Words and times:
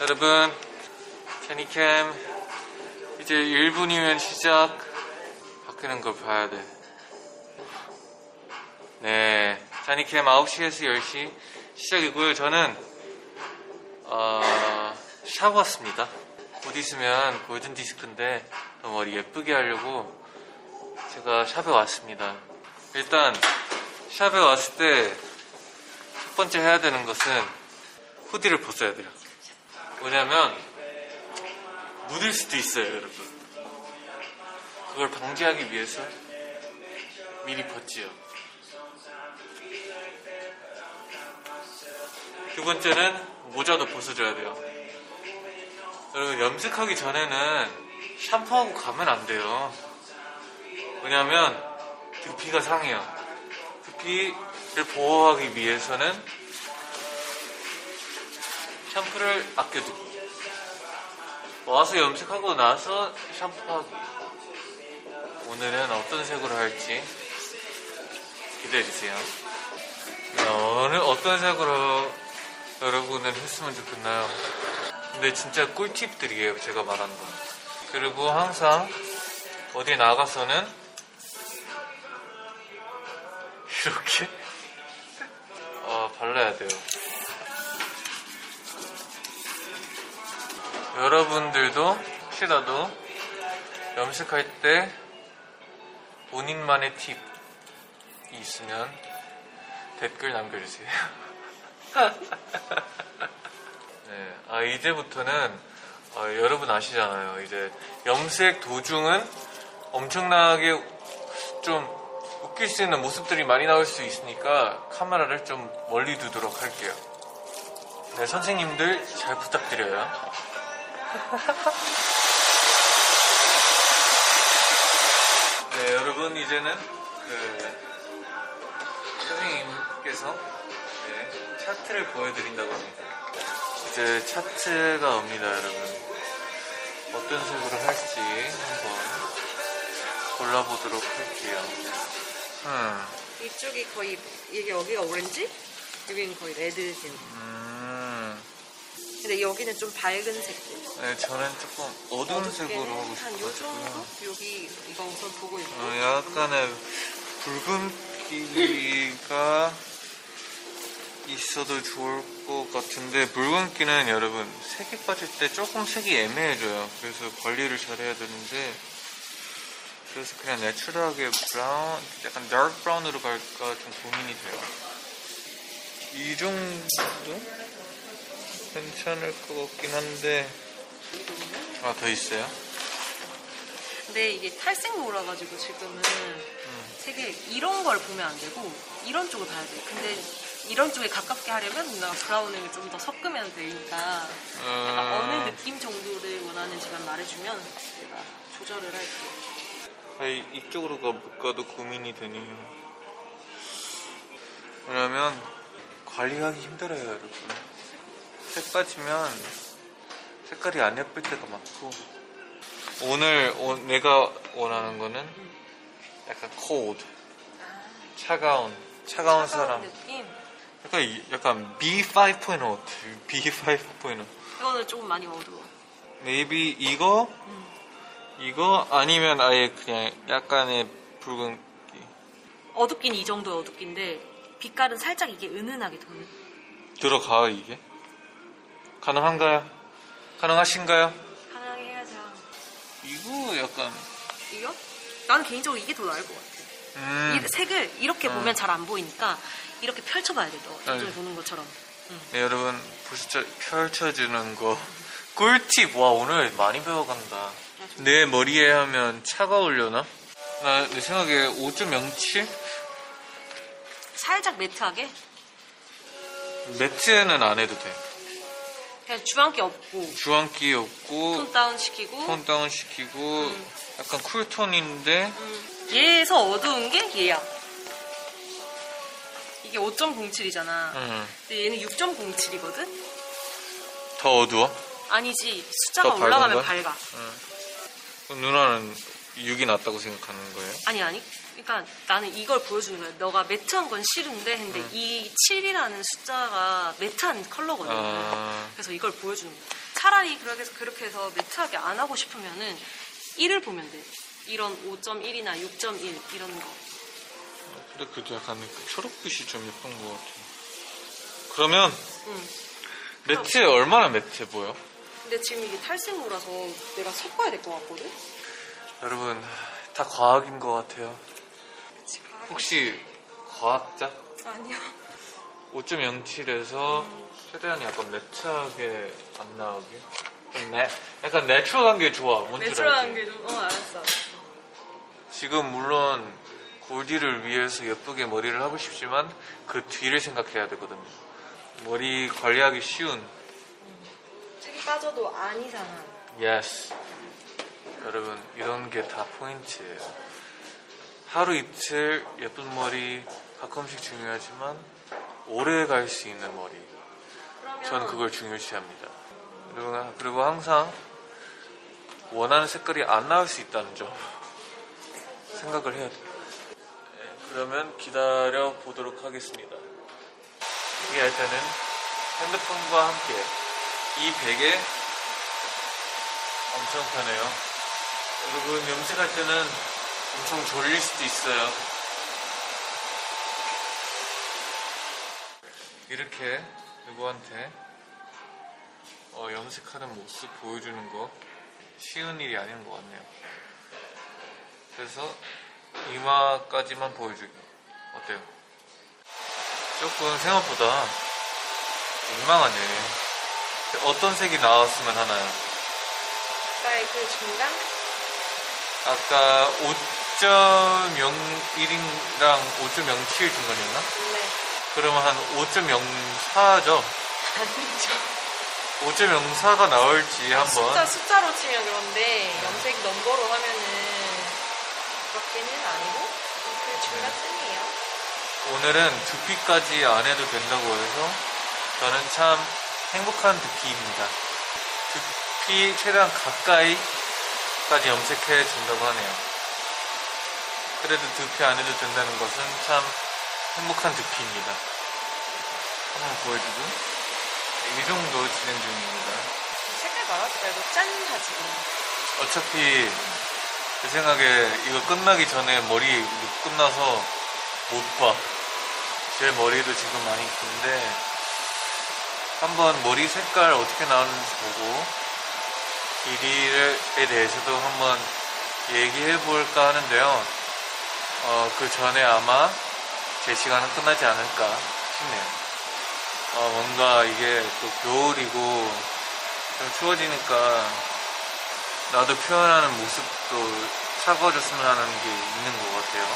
여러분, 0.00 0.52
제니캠 1.46 2.12
이제 3.20 3.34
1분이면 3.34 4.18
시작. 4.18 4.76
바뀌는 5.66 6.00
걸 6.00 6.16
봐야 6.16 6.48
돼. 6.50 6.64
네, 9.00 9.58
제니캠 9.86 10.24
9시에서 10.24 10.82
10시 10.82 11.32
시작이고요. 11.76 12.34
저는 12.34 12.76
어, 14.04 14.94
샤워 15.24 15.56
왔습니다. 15.58 16.08
곧 16.62 16.76
있으면 16.76 17.42
골든 17.46 17.74
디스크인데 17.74 18.44
머리 18.82 19.16
예쁘게 19.16 19.52
하려고 19.52 20.24
제가 21.12 21.46
샵에 21.46 21.70
왔습니다. 21.70 22.36
일단 22.94 23.34
샵에 24.10 24.38
왔을 24.38 24.76
때 24.76 25.34
첫 26.34 26.38
번째 26.38 26.58
해야 26.58 26.80
되는 26.80 27.04
것은 27.06 27.32
후디를 28.30 28.60
벗어야 28.60 28.92
돼요. 28.92 29.06
왜냐면 30.04 30.54
묻을 32.08 32.34
수도 32.34 32.56
있어요, 32.58 32.84
여러분. 32.84 33.10
그걸 34.90 35.10
방지하기 35.10 35.72
위해서 35.72 36.02
미리 37.46 37.66
벗지요. 37.66 38.06
두 42.54 42.64
번째는 42.64 43.34
모자도 43.54 43.86
벗어줘야 43.86 44.34
돼요. 44.34 44.54
여러분 46.14 46.38
염색하기 46.38 46.96
전에는 46.96 47.70
샴푸하고 48.28 48.74
가면 48.74 49.08
안 49.08 49.26
돼요. 49.26 49.72
왜냐면 51.02 51.60
두피가 52.22 52.60
상해요. 52.60 53.02
두피를 53.84 54.84
보호하기 54.94 55.56
위해서는 55.56 56.43
샴푸를 58.94 59.44
아껴두고. 59.56 60.14
와서 61.66 61.98
염색하고 61.98 62.54
나서 62.54 63.12
샴푸하기 63.38 63.88
오늘은 65.48 65.90
어떤 65.90 66.24
색으로 66.24 66.54
할지 66.54 67.02
기대해주세요. 68.62 69.16
오늘 70.84 70.98
어떤 70.98 71.40
색으로 71.40 72.12
여러분은 72.82 73.34
했으면 73.34 73.74
좋겠나요? 73.74 74.28
근데 75.12 75.32
진짜 75.32 75.66
꿀팁들이에요 75.72 76.60
제가 76.60 76.82
말한 76.84 77.08
거. 77.08 77.26
그리고 77.92 78.30
항상 78.30 78.88
어디 79.74 79.96
나가서는 79.96 80.84
이렇게 83.84 84.43
여러분들도 91.14 91.92
혹시 92.24 92.44
라도 92.46 92.90
염색할 93.96 94.60
때 94.62 94.90
본인만의 96.32 96.96
팁이 96.96 97.16
있으면 98.32 98.90
댓글 100.00 100.32
남겨주세요. 100.32 100.88
네, 104.08 104.34
아 104.48 104.62
이제부터는 104.62 105.56
아, 106.16 106.22
여러분 106.34 106.68
아시잖아요. 106.68 107.42
이제 107.42 107.70
염색 108.06 108.60
도중은 108.62 109.24
엄청나게 109.92 110.82
좀 111.62 111.88
웃길 112.42 112.68
수 112.68 112.82
있는 112.82 113.00
모습들이 113.00 113.44
많이 113.44 113.66
나올 113.66 113.86
수 113.86 114.02
있으니까 114.02 114.88
카메라를 114.90 115.44
좀 115.44 115.72
멀리 115.90 116.18
두도록 116.18 116.60
할게요. 116.60 116.92
네, 118.16 118.26
선생님들 118.26 119.06
잘 119.06 119.38
부탁드려요. 119.38 120.53
네, 125.70 125.92
여러분 125.92 126.36
이제는 126.36 126.74
그 126.74 127.84
선생님께서 129.28 130.34
네, 131.06 131.56
차트를 131.64 132.06
보여드린다고 132.08 132.72
합니다. 132.72 133.04
이제 133.90 134.26
차트가 134.26 135.16
옵니다, 135.16 135.46
여러분. 135.46 136.04
어떤 137.14 137.44
색으로 137.44 137.80
할지 137.86 138.18
한번 138.18 138.92
골라보도록 140.38 141.00
할게요. 141.00 141.64
음, 142.66 143.06
이쪽이 143.40 143.86
거의 143.94 144.18
이게 144.50 144.70
여기가 144.70 145.02
오렌지, 145.02 145.48
여기는 146.10 146.36
거의 146.40 146.54
레드색. 146.54 147.12
음, 147.12 147.73
근데 149.24 149.40
여기는 149.40 149.78
좀 149.78 149.90
밝은 149.94 150.22
색. 150.22 150.54
네, 151.00 151.16
저는 151.16 151.50
조금 151.58 151.90
어두운 152.10 152.52
색으로 152.52 152.82
하고 152.82 153.14
한요 153.14 153.38
싶어가지고요. 153.38 153.56
정도? 153.56 154.04
여기 154.26 154.68
이거 154.90 155.04
우선 155.04 155.32
보고 155.40 155.58
있고. 155.58 155.72
어, 155.80 155.96
약간의 155.96 156.68
붉은기가 158.28 159.72
있어도 161.28 161.82
좋을 161.82 162.22
것 162.46 162.70
같은데 162.70 163.26
붉은기는 163.30 164.08
여러분 164.10 164.46
색이 164.76 164.98
빠질 165.06 165.26
때 165.38 165.50
조금 165.50 165.86
색이 165.86 166.14
애매해져요. 166.14 166.90
그래서 167.00 167.30
관리를 167.42 167.78
잘해야 167.78 168.14
되는데 168.14 168.74
그래서 170.12 170.36
그냥 170.42 170.60
natural하게 170.60 171.30
brown, 171.30 171.98
약간 172.26 172.46
dark 172.50 172.82
brown으로 172.82 173.22
갈까 173.22 173.74
좀 173.78 173.90
고민이 174.02 174.36
돼요. 174.42 174.60
이 176.12 176.36
정도 176.36 177.63
괜찮을 178.74 179.32
것 179.46 179.54
같긴 179.70 179.94
한데 179.94 180.50
아 181.84 181.94
더 181.94 182.08
있어요? 182.08 182.44
근데 184.06 184.32
이게 184.32 184.50
탈색모라 184.50 185.22
가지고 185.22 185.56
지금은 185.56 186.02
색을 186.98 187.34
이런 187.50 187.84
걸 187.84 187.98
보면 187.98 188.26
안 188.26 188.38
되고 188.40 188.72
이런 189.06 189.30
쪽을 189.30 189.46
봐야 189.46 189.64
돼. 189.64 189.70
근데 189.88 190.16
이런 190.68 190.92
쪽에 190.92 191.08
가깝게 191.08 191.50
하려면 191.52 191.86
누나가 191.86 192.12
brown을 192.14 192.72
좀 192.72 192.84
더 192.90 192.98
섞으면 192.98 193.54
되니까 193.54 193.96
약간 193.96 194.98
음. 194.98 195.30
어느 195.30 195.50
느낌 195.50 195.78
정도를 195.78 196.42
원하는지만 196.46 197.04
말해주면 197.06 197.62
내가 198.00 198.22
조절을 198.58 198.92
할게. 198.94 199.08
아니, 200.20 200.44
이쪽으로 200.58 201.00
가도 201.40 201.64
고민이 201.66 202.14
되네요. 202.14 202.74
왜냐면 204.88 205.42
관리하기 206.06 206.60
힘들어요, 206.60 207.00
여러분. 207.00 207.30
색 208.54 208.72
빠지면 208.72 209.28
색깔이 210.48 210.80
안 210.80 210.96
예쁠 210.96 211.22
때가 211.22 211.46
많고. 211.46 211.90
오늘 213.02 213.52
오- 213.58 213.76
내가 213.78 214.30
원하는 214.54 214.98
거는 214.98 215.28
약간 216.28 216.50
cold, 216.58 217.04
차가운, 218.16 218.72
차가운 219.06 219.46
사람. 219.48 219.82
느낌. 219.82 220.24
약간, 220.84 221.00
이- 221.02 221.22
약간 221.32 221.76
B5.0 221.78 222.62
어때? 222.72 222.92
B5.0. 223.26 224.24
이거는 224.60 224.86
조금 224.86 225.08
많이 225.08 225.26
어두워. 225.26 225.62
maybe 226.22 226.76
이거 226.78 227.28
이거 228.38 228.86
아니면 228.90 229.40
아예 229.40 229.68
그냥 229.70 230.10
약간의 230.28 230.88
붉은 231.20 231.58
어둡긴 232.74 233.14
이 233.14 233.24
정도 233.24 233.58
어둡긴데 233.58 234.20
빛깔은 234.60 234.96
살짝 234.96 235.28
이게 235.30 235.48
은은하게 235.48 235.98
도는. 235.98 236.26
들어가 237.00 237.48
이게 237.48 237.78
가능한가요? 239.04 239.68
가능하신가요? 240.40 241.12
편하게 241.52 241.82
해야죠. 241.82 242.12
이거 243.04 243.56
약간 243.58 243.92
이거? 244.52 244.74
나는 245.28 245.44
개인적으로 245.44 245.80
이게 245.80 245.94
더 245.94 246.04
나을 246.04 246.22
것 246.26 246.28
같아. 246.28 246.44
음, 246.96 247.40
이 247.44 247.48
색을 247.48 247.90
이렇게 248.00 248.28
음. 248.28 248.34
보면 248.34 248.54
잘 248.54 248.70
안 248.70 248.86
보이니까 248.86 249.38
이렇게 249.80 250.02
펼쳐봐야 250.02 250.50
돼. 250.50 250.58
너 250.64 250.92
아유. 250.92 250.96
요즘에 251.00 251.12
보는 251.12 251.36
것처럼. 251.36 251.66
네, 252.32 252.40
여러분 252.42 252.78
보시죠 253.08 253.42
펼쳐주는 253.60 254.56
거 254.56 254.78
꿀팁 255.36 255.96
와 255.96 256.10
오늘 256.10 256.52
많이 256.52 256.84
배워간다 256.84 257.50
내 257.96 258.26
머리에 258.26 258.70
하면 258.70 259.24
차가우려나? 259.24 260.04
나 260.62 260.86
내 260.88 261.00
생각에 261.00 261.46
5.07? 261.46 262.46
살짝 264.16 264.58
매트하게 264.58 265.08
매트는 266.78 267.42
안 267.42 267.58
해도 267.58 267.78
돼 267.78 267.94
그냥 269.06 269.22
주황기 269.24 269.60
없고 269.60 270.14
주황기 270.14 270.74
없고 270.74 271.36
톤 271.36 271.52
다운 271.52 271.76
시키고 271.78 272.26
톤 272.26 272.44
다운 272.44 272.68
시키고 272.70 273.52
약간 273.98 274.20
쿨톤인데 274.22 275.32
음. 275.36 275.88
얘에서 275.92 276.42
어두운 276.50 276.90
게 276.90 277.26
얘야. 277.26 277.40
이게 279.64 279.78
5.07이잖아. 279.78 280.94
음, 280.94 281.28
근데 281.48 281.64
얘는 281.66 281.78
6.07이거든? 281.86 282.88
더 284.20 284.38
어두워? 284.38 284.74
아니지. 285.10 285.64
숫자가 285.86 286.08
더 286.10 286.14
밝은 286.16 286.26
올라가면 286.26 286.56
거야? 286.56 286.64
밝아. 286.82 286.96
그럼 288.26 288.40
누나는 288.40 288.96
6이 289.36 289.66
낫다고 289.66 289.98
생각하는 289.98 290.54
거예요? 290.54 290.74
아니 290.86 291.02
아니. 291.02 291.22
그러니까 291.54 291.84
나는 292.08 292.36
이걸 292.36 292.62
보여주는 292.64 292.98
거야. 292.98 293.12
너가 293.18 293.44
매트한 293.44 293.88
건 293.88 294.02
싫은데 294.14 294.58
근데 294.58 294.84
이 294.92 295.30
7이라는 295.50 296.02
숫자가 296.04 296.94
매트한 296.98 297.48
컬러거든. 297.48 297.92
아, 297.94 298.68
그래서 298.74 298.90
이걸 298.92 299.12
보여주는 299.12 299.52
거야. 299.52 299.62
차라리 299.94 300.36
그렇게 300.38 300.60
해서, 300.62 300.72
그렇게 300.74 301.04
해서 301.06 301.30
매트하게 301.34 301.76
안 301.76 301.98
하고 301.98 302.16
싶으면은 302.16 302.76
1을 303.38 303.62
보면 303.64 303.88
돼. 303.90 304.02
이런 304.46 304.74
5.1이나 304.90 305.54
6.1 305.78 306.34
이런 306.34 306.60
거. 306.60 306.68
근데 307.96 308.10
그래도 308.12 308.34
약간 308.34 308.60
그 308.60 308.86
초록빛이 308.90 309.46
좀 309.46 309.64
예쁜 309.66 309.96
것 310.04 310.10
같아. 310.12 310.24
그러면 311.54 311.92
응. 312.26 312.48
매트에 313.24 313.64
얼마나 313.64 314.08
매트해 314.08 314.48
보여? 314.48 314.76
근데 315.22 315.40
지금 315.40 315.64
이게 315.64 315.78
탈색로라서 315.80 316.46
내가 316.96 317.10
섞어야 317.12 317.50
될 317.52 317.62
것 317.62 317.70
같거든? 317.80 318.10
여러분 319.04 319.38
다 319.92 320.02
과학인 320.02 320.58
것 320.58 320.72
같아요. 320.72 321.14
혹시 322.48 322.98
과학자? 323.46 324.10
아니요. 324.46 324.78
5.07에서 325.74 327.04
최대한 327.52 327.82
약간 327.82 328.10
매트하게 328.10 329.12
안 329.38 329.58
나오게. 329.58 330.00
좀 330.54 330.70
내, 330.70 330.88
약간 331.22 331.46
내추럴한 331.46 331.98
게 331.98 332.12
좋아. 332.12 332.40
뭔지 332.48 332.68
매트로한 332.68 332.98
알지? 333.10 333.14
게 333.14 333.26
좀, 333.26 333.46
어, 333.46 333.58
알았어. 333.58 334.02
지금 335.30 335.70
물론 335.70 336.32
골디를 336.88 337.46
위해서 337.46 337.84
예쁘게 337.84 338.24
머리를 338.24 338.58
하고 338.62 338.78
싶지만 338.78 339.30
그 339.66 339.84
뒤를 339.84 340.18
생각해야 340.18 340.66
되거든요. 340.68 341.04
머리 341.84 342.28
관리하기 342.28 342.80
쉬운 342.80 343.22
색이 344.60 344.82
빠져도 344.82 345.28
안 345.36 345.62
이상한. 345.62 346.04
Yes. 346.40 346.94
여러분 348.04 348.40
이런 348.56 348.90
게 348.90 349.06
다 349.08 349.24
포인트예요. 349.38 349.98
하루 351.28 351.54
이틀 351.54 352.24
예쁜 352.40 352.72
머리 352.74 353.24
가끔씩 353.60 354.00
중요하지만 354.02 354.78
오래 355.46 355.86
갈 355.86 356.08
수 356.08 356.28
있는 356.28 356.54
머리. 356.56 356.72
저는 357.88 358.06
그걸 358.06 358.30
중요시합니다. 358.30 359.08
그리고, 359.74 360.14
그리고 360.18 360.44
항상 360.44 360.90
원하는 362.32 362.66
색깔이 362.66 363.04
안 363.04 363.28
나올 363.28 363.48
수 363.48 363.60
있다는 363.60 363.94
점 363.94 364.12
생각을 365.60 365.94
해야 365.94 366.08
돼요. 366.08 366.24
네, 366.70 367.36
그러면 367.50 367.96
기다려 367.98 368.72
보도록 368.84 369.24
하겠습니다. 369.24 369.76
이게 371.10 371.20
할 371.20 371.30
때는 371.36 371.50
핸드폰과 372.40 373.08
함께 373.08 373.34
이 374.20 374.32
베개 374.44 374.78
엄청 376.76 377.04
편해요. 377.12 377.73
여러분 378.48 378.88
염색할 378.88 379.34
때는 379.34 379.66
엄청 380.38 380.66
졸릴 380.66 381.00
수도 381.00 381.24
있어요. 381.24 381.72
이렇게 386.08 386.62
누구한테 387.06 387.72
어, 389.32 389.48
염색하는 389.50 390.14
모습 390.14 390.48
보여주는 390.60 391.12
거 391.12 391.30
쉬운 391.98 392.40
일이 392.40 392.56
아닌 392.56 392.84
것 392.88 392.96
같네요. 392.96 393.20
그래서 394.96 395.34
이마까지만 396.12 397.14
보여주기 397.14 397.50
어때요? 398.16 398.40
조금 400.00 400.38
생각보다 400.38 401.04
민망하네. 402.36 402.74
어떤 404.04 404.34
색이 404.34 404.58
나왔으면 404.58 405.16
하나요? 405.16 405.48
나의 406.84 407.06
그 407.06 407.28
중간? 407.38 408.03
아까 409.06 409.70
5.01이랑 409.80 412.58
5.07 412.80 413.52
중간이었나? 413.52 414.00
네. 414.32 414.40
그러면 414.94 415.22
한 415.22 415.36
5.04죠? 415.56 417.02
아니죠. 417.58 418.10
5.04가 419.04 419.90
나올지 419.90 420.50
한번 420.52 420.88
숫자, 420.88 421.04
숫자로 421.04 421.54
치면 421.54 421.84
그런데 421.84 422.50
염색 422.64 423.02
넘버로 423.02 423.44
하면은 423.44 423.78
그렇게는 425.32 425.68
아니고 425.86 426.26
그 426.86 427.00
중간쯤이에요. 427.04 427.80
오늘은 428.72 428.96
두피까지 429.26 430.06
안 430.06 430.24
해도 430.24 430.46
된다고 430.48 430.94
해서 430.94 431.30
저는 432.00 432.30
참 432.30 432.58
행복한 433.12 433.60
두피입니다. 433.60 434.26
두피 435.12 435.94
최대한 435.98 436.32
가까이 436.32 436.96
까지 437.88 438.08
염색해 438.08 438.66
준다고 438.66 439.06
하네요. 439.06 439.34
그래도 441.02 441.22
두피 441.36 441.64
안 441.64 441.78
해도 441.78 441.96
된다는 441.98 442.38
것은 442.38 442.64
참 442.86 443.04
행복한 443.76 444.14
두피입니다. 444.14 444.72
한번 446.14 446.36
보여주고 446.44 446.82
이 447.98 448.06
정도 448.06 448.48
진행 448.54 448.80
중입니다. 448.80 449.32
색깔 450.00 450.26
말하지 450.28 450.58
말고 450.62 450.82
짠 450.94 451.06
하지. 451.30 451.52
어차피 452.40 453.10
제 454.00 454.08
생각에 454.08 454.70
이거 454.86 455.06
끝나기 455.06 455.46
전에 455.46 455.80
머리 455.82 456.24
끝나서 456.62 457.24
못 457.90 458.18
봐. 458.18 458.34
제 459.38 459.50
머리도 459.50 459.94
지금 459.94 460.24
많이 460.24 460.42
긴데 460.58 461.12
한번 462.60 463.02
머리 463.02 463.28
색깔 463.28 463.72
어떻게 463.72 464.06
나오는지 464.06 464.50
보고 464.56 465.23
길이에 466.24 467.26
대해서도 467.28 467.76
한번 467.76 468.18
얘기해 468.92 469.38
볼까 469.40 469.88
하는데요. 469.88 470.46
어, 471.44 471.70
그 471.78 471.90
전에 471.90 472.22
아마 472.24 472.70
제 473.44 473.54
시간은 473.54 473.94
끝나지 473.94 474.24
않을까 474.24 474.76
싶네요. 475.18 475.42
어, 476.56 476.68
뭔가 476.70 477.24
이게 477.24 477.62
또 477.80 477.90
겨울이고 478.02 478.52
좀 479.78 479.92
추워지니까 479.98 480.86
나도 482.12 482.36
표현하는 482.36 482.96
모습도 482.96 483.88
차가워졌으면 484.24 484.86
하는 484.86 485.22
게 485.22 485.28
있는 485.28 485.78
것 485.78 486.00
같아요. 486.00 486.26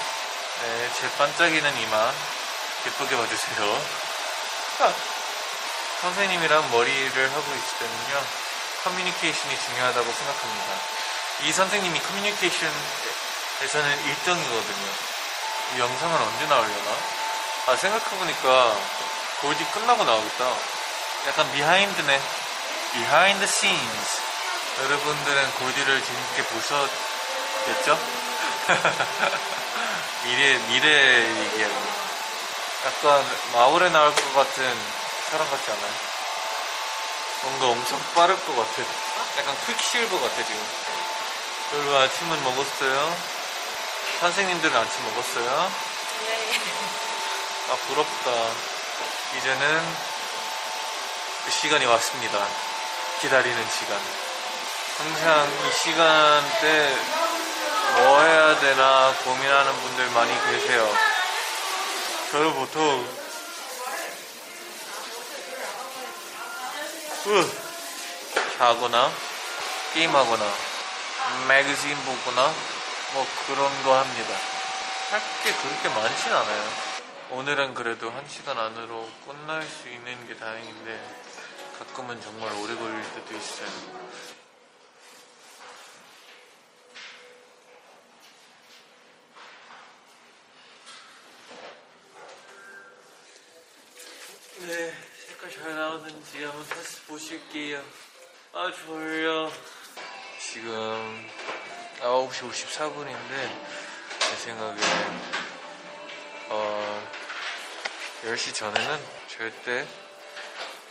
네, 0.62 0.91
제 0.99 1.11
반짝이는 1.17 1.79
이마 1.79 2.12
예쁘게 2.87 3.17
봐주세요. 3.17 3.82
아, 4.81 4.93
선생님이랑 6.02 6.70
머리를 6.70 7.32
하고 7.32 7.55
있을 7.55 7.79
때는요, 7.79 8.25
커뮤니케이션이 8.84 9.58
중요하다고 9.58 10.12
생각합니다. 10.12 10.75
이 11.42 11.52
선생님이 11.52 12.00
커뮤니케이션에서는 12.00 12.75
1등이거든요. 13.64 14.86
이 15.75 15.78
영상은 15.78 16.20
언제 16.20 16.46
나오려나? 16.46 17.19
아, 17.66 17.76
생각해보니까 17.76 18.76
골디 19.40 19.64
끝나고 19.66 20.04
나오겠다. 20.04 20.52
약간 21.29 21.53
behind네. 21.53 22.20
Behind 22.93 23.44
scenes. 23.44 24.22
여러분들은 24.82 25.50
골디를 25.55 26.03
재밌게 26.05 26.44
보셨겠죠? 26.44 27.98
미래, 30.24 30.58
미래 30.69 31.41
얘기하고. 31.41 31.74
약간 32.86 33.26
마블에 33.53 33.91
나올 33.91 34.14
것 34.14 34.34
같은 34.34 34.79
사람 35.31 35.50
같지 35.50 35.70
않아요? 35.70 36.07
뭔가 37.42 37.66
엄청 37.68 38.00
빠를 38.14 38.34
것 38.44 38.56
같아. 38.56 38.82
약간 39.38 39.56
퀵실버 39.66 40.20
같아, 40.20 40.44
지금. 40.44 40.60
여러분 41.74 41.96
아침은 41.96 42.44
먹었어요? 42.44 43.16
선생님들은 44.20 44.76
아침 44.76 45.04
먹었어요? 45.04 45.72
네. 46.26 46.60
아, 47.70 47.76
부럽다. 47.86 48.30
이제는 49.36 49.94
그 51.44 51.50
시간이 51.50 51.84
왔습니다. 51.86 52.46
기다리는 53.20 53.68
시간. 53.70 54.00
항상 54.98 55.48
이 55.66 55.72
시간대 55.72 56.96
뭐 57.96 58.20
해야 58.22 58.58
되나 58.58 59.14
고민하는 59.24 59.72
분들 59.80 60.10
많이 60.10 60.32
계세요. 60.50 60.92
저는 62.32 62.54
보통 62.54 63.18
자거나 68.56 69.10
게임하거나 69.93 70.44
매거진 71.48 71.96
보거나 72.05 72.53
뭐 73.15 73.27
그런 73.46 73.82
거 73.82 73.98
합니다. 73.98 74.34
할 75.10 75.20
게 75.43 75.53
그렇게 75.53 75.89
많진 75.89 76.32
않아요. 76.32 76.65
오늘은 77.31 77.75
그래도 77.75 78.10
한 78.10 78.27
시간 78.29 78.58
안으로 78.58 79.08
끝날 79.27 79.63
수 79.63 79.89
있는 79.89 80.27
게 80.29 80.37
다행인데 80.37 81.17
가끔은 81.79 82.20
정말 82.20 82.53
오래 82.55 82.75
걸릴 82.75 83.03
때도 83.15 83.34
있어요. 83.37 83.69
네, 94.67 94.93
색깔 95.27 95.51
잘 96.08 96.17
나오는지 96.17 96.44
한번 96.44 96.67
다시 96.69 97.03
보실게요. 97.03 97.84
아, 98.55 98.72
졸려. 98.72 99.50
지금 100.41 101.29
9시 102.00 102.50
54분인데, 102.50 103.67
제 104.19 104.36
생각에, 104.36 104.81
어, 106.48 107.08
10시 108.24 108.55
전에는 108.55 108.98
절대 109.29 109.86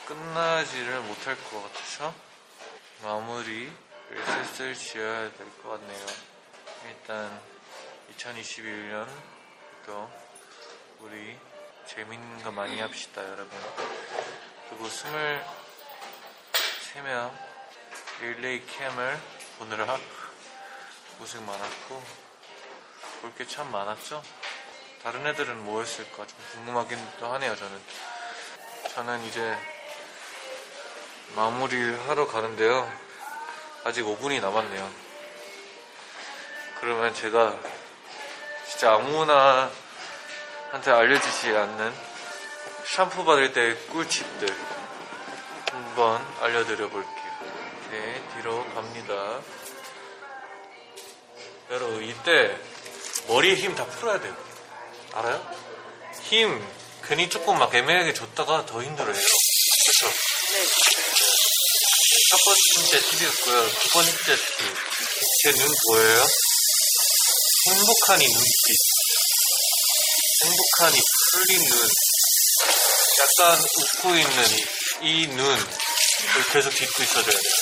끝나지를 0.05 1.01
못할 1.01 1.36
것 1.45 1.63
같아서, 1.63 2.13
마무리를 3.01 3.71
슬슬 4.25 4.75
지어야 4.75 5.31
될 5.31 5.47
것 5.63 5.69
같네요. 5.69 6.05
일단 6.86 7.41
2021년도 8.17 10.09
우리 11.00 11.38
재밌는 11.88 12.43
거 12.43 12.51
많이 12.51 12.79
합시다, 12.79 13.24
여러분. 13.24 13.50
그리고 14.69 14.88
23명 14.88 17.31
릴레이 18.21 18.65
캠을 18.65 19.19
보느라 19.59 19.97
고생 21.19 21.45
많았고 21.45 22.03
볼 23.21 23.33
게 23.36 23.45
참 23.47 23.71
많았죠? 23.71 24.21
다른 25.03 25.25
애들은 25.25 25.63
뭐 25.63 25.81
했을까 25.81 26.25
좀 26.27 26.38
궁금하긴 26.53 27.00
또 27.19 27.31
하네요, 27.33 27.55
저는. 27.55 27.81
저는 28.93 29.24
이제 29.25 29.57
마무리를 31.36 32.07
하러 32.09 32.27
가는데요. 32.27 32.91
아직 33.83 34.03
5분이 34.03 34.41
남았네요. 34.41 34.91
그러면 36.79 37.13
제가 37.13 37.55
진짜 38.67 38.93
아무나 38.93 39.71
한테 40.71 40.91
알려주지 40.91 41.55
않는 41.55 42.06
샴푸 42.96 43.24
받을 43.25 43.53
때 43.53 43.75
꿀팁들 43.89 44.48
한번 45.72 46.25
알려드려 46.41 46.89
볼게요. 46.89 47.13
네, 47.91 48.24
뒤로 48.36 48.63
갑니다. 48.74 49.41
여러분, 51.70 52.03
이때 52.03 52.58
머리에 53.27 53.56
힘 53.56 53.75
다 53.75 53.86
풀어야 53.86 54.20
돼요. 54.22 54.36
알아요? 55.13 55.58
힘 56.24 56.65
괜히 57.03 57.29
조금 57.29 57.58
막 57.60 57.74
애매하게 57.74 58.13
줬다가 58.13 58.65
더 58.65 58.82
힘들어요. 58.82 59.13
네. 59.13 59.20
첫 62.29 62.38
번째 62.46 63.00
팁이었고요. 63.00 63.70
두 63.70 63.89
번째 63.89 64.36
팁. 64.36 64.75
제 65.44 65.51
눈 65.51 65.67
보여요? 65.89 66.25
행복한 67.70 68.22
이 68.22 68.25
눈빛. 68.27 68.77
행복한 70.46 70.96
이 70.96 71.00
풀린 71.34 71.63
눈. 71.70 71.88
약간 73.19 73.59
웃고 73.59 74.15
있는 74.15 74.45
이, 75.01 75.24
이 75.24 75.27
눈. 75.27 75.77
을 76.36 76.43
계속 76.51 76.74
딛고 76.74 77.03
있어줘야 77.03 77.24
돼요. 77.24 77.53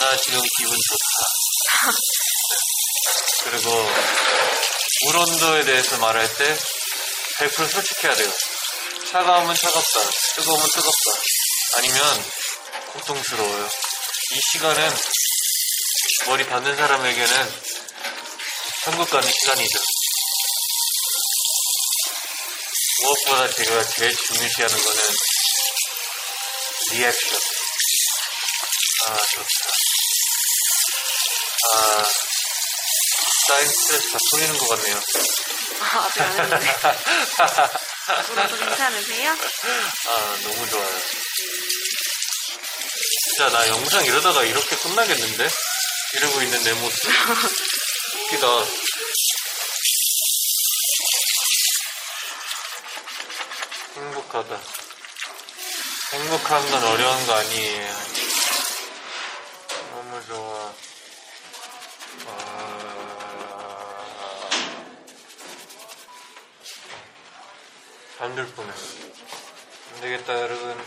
나 0.00 0.16
지금 0.16 0.40
기분 0.58 0.76
좋다. 0.88 1.92
네. 3.44 3.50
그리고 3.50 3.92
물 5.06 5.16
온도에 5.16 5.64
대해서 5.64 5.96
말할 5.98 6.32
때 6.34 6.58
100% 7.38 7.70
솔직해야 7.70 8.14
돼요. 8.14 8.32
차가우면 9.10 9.54
차갑다. 9.54 10.00
뜨거우면 10.36 10.68
뜨겁다. 10.74 11.10
아니면 11.76 12.24
고통스러워요. 12.92 13.68
이 14.32 14.40
시간은 14.52 14.96
머리 16.26 16.46
받는 16.46 16.76
사람에게는 16.76 17.62
천국 18.84 19.08
가는 19.10 19.28
시간이죠. 19.30 19.78
무엇보다 23.02 23.50
제가 23.50 23.84
제일 23.84 24.16
중요시하는 24.16 24.76
거는 24.84 25.02
리액션. 26.92 27.38
아, 29.06 29.16
좋다. 29.16 29.46
아, 31.74 32.04
스트레스 33.46 34.10
다 34.12 34.18
풀리는 34.30 34.58
것 34.58 34.68
같네요. 34.68 35.00
아, 35.80 36.08
안 36.16 36.40
했는데. 36.40 36.66
울어도 38.30 38.56
괜찮으세요? 38.56 39.30
아, 39.32 40.36
너무 40.42 40.70
좋아요. 40.70 41.00
진짜 43.24 43.48
나 43.50 43.68
영상 43.68 44.04
이러다가 44.04 44.44
이렇게 44.44 44.76
끝나겠는데? 44.76 45.48
이러고 46.14 46.42
있는 46.42 46.62
내 46.62 46.72
모습. 46.74 47.08
웃기다. 48.24 48.46
행복하다. 54.32 54.58
행복한 56.12 56.70
건 56.70 56.84
어려운 56.84 57.26
거 57.26 57.34
아니에요. 57.34 57.94
너무 59.90 60.26
좋아. 60.26 60.72
아... 62.28 62.80
잠들 68.16 68.46
뻔했어. 68.54 68.94
안 69.94 70.00
되겠다, 70.00 70.40
여러분. 70.40 70.82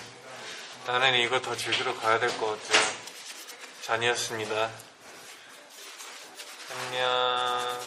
나는 0.88 1.14
이거 1.20 1.40
더 1.42 1.56
즐기러 1.56 1.96
가야 2.00 2.20
될 2.20 2.36
것 2.40 2.48
같아요. 2.48 2.84
잔이었습니다. 3.84 4.72
안녕. 6.72 7.85